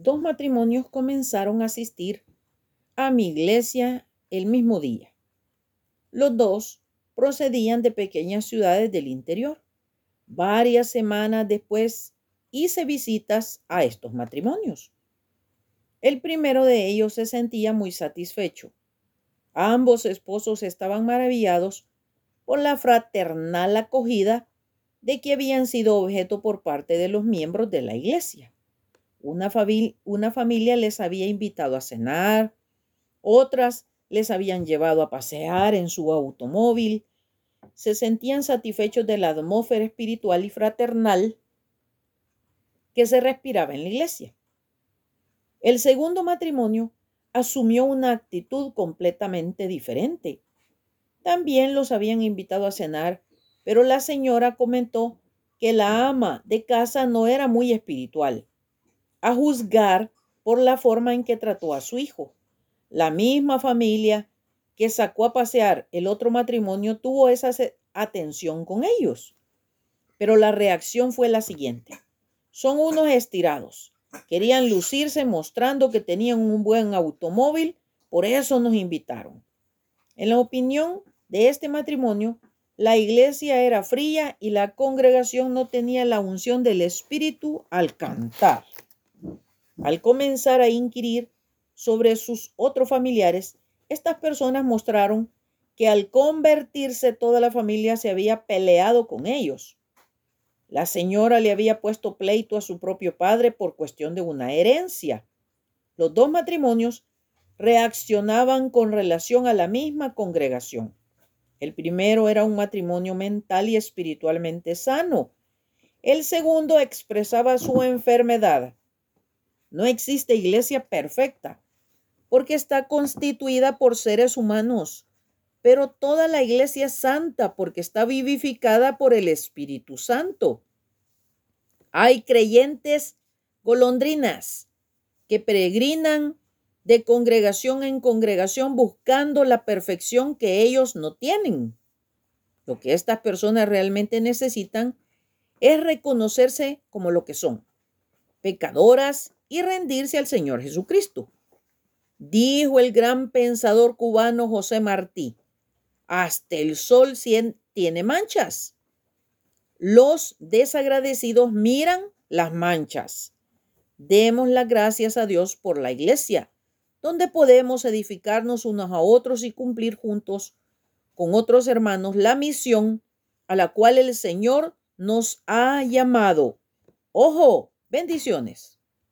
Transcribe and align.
dos 0.00 0.20
matrimonios 0.20 0.88
comenzaron 0.88 1.60
a 1.60 1.64
asistir 1.64 2.22
a 2.94 3.10
mi 3.10 3.30
iglesia 3.30 4.06
el 4.30 4.46
mismo 4.46 4.78
día. 4.78 5.12
Los 6.12 6.36
dos 6.36 6.80
procedían 7.16 7.82
de 7.82 7.90
pequeñas 7.90 8.44
ciudades 8.44 8.92
del 8.92 9.08
interior. 9.08 9.60
Varias 10.28 10.88
semanas 10.88 11.48
después 11.48 12.14
hice 12.52 12.84
visitas 12.84 13.64
a 13.66 13.82
estos 13.82 14.14
matrimonios. 14.14 14.92
El 16.00 16.20
primero 16.20 16.64
de 16.64 16.86
ellos 16.86 17.14
se 17.14 17.26
sentía 17.26 17.72
muy 17.72 17.90
satisfecho. 17.90 18.72
Ambos 19.52 20.06
esposos 20.06 20.62
estaban 20.62 21.06
maravillados 21.06 21.88
por 22.44 22.60
la 22.60 22.76
fraternal 22.76 23.76
acogida 23.76 24.46
de 25.00 25.20
que 25.20 25.32
habían 25.32 25.66
sido 25.66 25.96
objeto 25.96 26.40
por 26.40 26.62
parte 26.62 26.98
de 26.98 27.08
los 27.08 27.24
miembros 27.24 27.68
de 27.68 27.82
la 27.82 27.96
iglesia. 27.96 28.52
Una, 29.28 29.52
una 30.04 30.30
familia 30.30 30.76
les 30.76 31.00
había 31.00 31.26
invitado 31.26 31.76
a 31.76 31.80
cenar, 31.80 32.54
otras 33.20 33.86
les 34.08 34.30
habían 34.30 34.64
llevado 34.64 35.02
a 35.02 35.10
pasear 35.10 35.74
en 35.74 35.88
su 35.88 36.12
automóvil, 36.12 37.04
se 37.74 37.94
sentían 37.94 38.42
satisfechos 38.42 39.06
de 39.06 39.18
la 39.18 39.30
atmósfera 39.30 39.84
espiritual 39.84 40.44
y 40.44 40.50
fraternal 40.50 41.36
que 42.94 43.06
se 43.06 43.20
respiraba 43.20 43.74
en 43.74 43.82
la 43.84 43.88
iglesia. 43.90 44.34
El 45.60 45.78
segundo 45.78 46.24
matrimonio 46.24 46.92
asumió 47.32 47.84
una 47.84 48.12
actitud 48.12 48.72
completamente 48.72 49.68
diferente. 49.68 50.42
También 51.22 51.74
los 51.74 51.92
habían 51.92 52.22
invitado 52.22 52.66
a 52.66 52.72
cenar, 52.72 53.22
pero 53.64 53.82
la 53.82 54.00
señora 54.00 54.56
comentó 54.56 55.20
que 55.58 55.72
la 55.72 56.08
ama 56.08 56.42
de 56.46 56.64
casa 56.64 57.06
no 57.06 57.26
era 57.26 57.48
muy 57.48 57.72
espiritual, 57.72 58.46
a 59.20 59.34
juzgar 59.34 60.10
por 60.42 60.60
la 60.60 60.76
forma 60.76 61.14
en 61.14 61.24
que 61.24 61.36
trató 61.36 61.74
a 61.74 61.80
su 61.80 61.98
hijo. 61.98 62.32
La 62.90 63.10
misma 63.10 63.60
familia 63.60 64.28
que 64.76 64.88
sacó 64.88 65.24
a 65.24 65.32
pasear 65.32 65.88
el 65.92 66.06
otro 66.06 66.30
matrimonio 66.30 66.98
tuvo 66.98 67.28
esa 67.28 67.50
atención 67.92 68.64
con 68.64 68.84
ellos. 68.84 69.34
Pero 70.16 70.36
la 70.36 70.52
reacción 70.52 71.12
fue 71.12 71.28
la 71.28 71.42
siguiente. 71.42 72.00
Son 72.50 72.78
unos 72.78 73.08
estirados. 73.08 73.92
Querían 74.28 74.70
lucirse 74.70 75.24
mostrando 75.24 75.90
que 75.90 76.00
tenían 76.00 76.40
un 76.40 76.62
buen 76.62 76.94
automóvil, 76.94 77.76
por 78.08 78.24
eso 78.24 78.58
nos 78.58 78.74
invitaron. 78.74 79.44
En 80.16 80.30
la 80.30 80.38
opinión 80.38 81.02
de 81.28 81.48
este 81.48 81.68
matrimonio, 81.68 82.38
la 82.76 82.96
iglesia 82.96 83.62
era 83.62 83.82
fría 83.82 84.36
y 84.40 84.50
la 84.50 84.74
congregación 84.74 85.52
no 85.52 85.68
tenía 85.68 86.04
la 86.04 86.20
unción 86.20 86.62
del 86.62 86.80
Espíritu 86.80 87.64
al 87.70 87.96
cantar. 87.96 88.64
Al 89.82 90.00
comenzar 90.00 90.60
a 90.60 90.68
inquirir 90.68 91.30
sobre 91.74 92.16
sus 92.16 92.52
otros 92.56 92.88
familiares, 92.88 93.58
estas 93.88 94.16
personas 94.16 94.64
mostraron 94.64 95.30
que 95.76 95.88
al 95.88 96.10
convertirse 96.10 97.12
toda 97.12 97.38
la 97.38 97.52
familia 97.52 97.96
se 97.96 98.10
había 98.10 98.46
peleado 98.46 99.06
con 99.06 99.26
ellos. 99.26 99.78
La 100.68 100.86
señora 100.86 101.40
le 101.40 101.52
había 101.52 101.80
puesto 101.80 102.16
pleito 102.16 102.56
a 102.56 102.60
su 102.60 102.78
propio 102.80 103.16
padre 103.16 103.52
por 103.52 103.76
cuestión 103.76 104.14
de 104.14 104.20
una 104.20 104.52
herencia. 104.52 105.24
Los 105.96 106.12
dos 106.12 106.28
matrimonios 106.30 107.06
reaccionaban 107.58 108.70
con 108.70 108.92
relación 108.92 109.46
a 109.46 109.54
la 109.54 109.68
misma 109.68 110.14
congregación. 110.14 110.94
El 111.60 111.74
primero 111.74 112.28
era 112.28 112.44
un 112.44 112.54
matrimonio 112.54 113.14
mental 113.14 113.68
y 113.68 113.76
espiritualmente 113.76 114.74
sano. 114.74 115.30
El 116.02 116.22
segundo 116.24 116.78
expresaba 116.78 117.58
su 117.58 117.82
enfermedad. 117.82 118.74
No 119.70 119.84
existe 119.84 120.34
iglesia 120.34 120.88
perfecta, 120.88 121.60
porque 122.28 122.54
está 122.54 122.88
constituida 122.88 123.78
por 123.78 123.96
seres 123.96 124.36
humanos, 124.36 125.06
pero 125.62 125.90
toda 125.90 126.28
la 126.28 126.42
iglesia 126.42 126.86
es 126.86 126.94
santa 126.94 127.54
porque 127.54 127.80
está 127.80 128.04
vivificada 128.04 128.96
por 128.96 129.12
el 129.14 129.28
Espíritu 129.28 129.98
Santo. 129.98 130.62
Hay 131.90 132.22
creyentes 132.22 133.16
golondrinas 133.62 134.68
que 135.28 135.40
peregrinan 135.40 136.38
de 136.84 137.04
congregación 137.04 137.82
en 137.82 138.00
congregación 138.00 138.76
buscando 138.76 139.44
la 139.44 139.66
perfección 139.66 140.36
que 140.36 140.62
ellos 140.62 140.96
no 140.96 141.14
tienen. 141.14 141.76
Lo 142.64 142.80
que 142.80 142.94
estas 142.94 143.20
personas 143.20 143.68
realmente 143.68 144.20
necesitan 144.20 144.96
es 145.60 145.82
reconocerse 145.82 146.80
como 146.88 147.10
lo 147.10 147.24
que 147.24 147.34
son, 147.34 147.64
pecadoras 148.40 149.34
y 149.48 149.62
rendirse 149.62 150.18
al 150.18 150.26
Señor 150.26 150.62
Jesucristo. 150.62 151.30
Dijo 152.18 152.80
el 152.80 152.92
gran 152.92 153.30
pensador 153.30 153.96
cubano 153.96 154.48
José 154.48 154.80
Martí, 154.80 155.36
hasta 156.06 156.56
el 156.56 156.76
sol 156.76 157.14
tiene 157.74 158.02
manchas. 158.02 158.74
Los 159.78 160.34
desagradecidos 160.40 161.52
miran 161.52 162.00
las 162.28 162.52
manchas. 162.52 163.34
Demos 163.98 164.48
las 164.48 164.68
gracias 164.68 165.16
a 165.16 165.26
Dios 165.26 165.56
por 165.56 165.78
la 165.78 165.92
iglesia, 165.92 166.50
donde 167.02 167.28
podemos 167.28 167.84
edificarnos 167.84 168.64
unos 168.64 168.90
a 168.90 169.00
otros 169.00 169.44
y 169.44 169.52
cumplir 169.52 169.94
juntos 169.94 170.54
con 171.14 171.34
otros 171.34 171.68
hermanos 171.68 172.16
la 172.16 172.34
misión 172.34 173.02
a 173.46 173.56
la 173.56 173.72
cual 173.72 173.98
el 173.98 174.14
Señor 174.14 174.76
nos 174.96 175.42
ha 175.46 175.82
llamado. 175.84 176.58
Ojo, 177.12 177.72
bendiciones. 177.88 178.77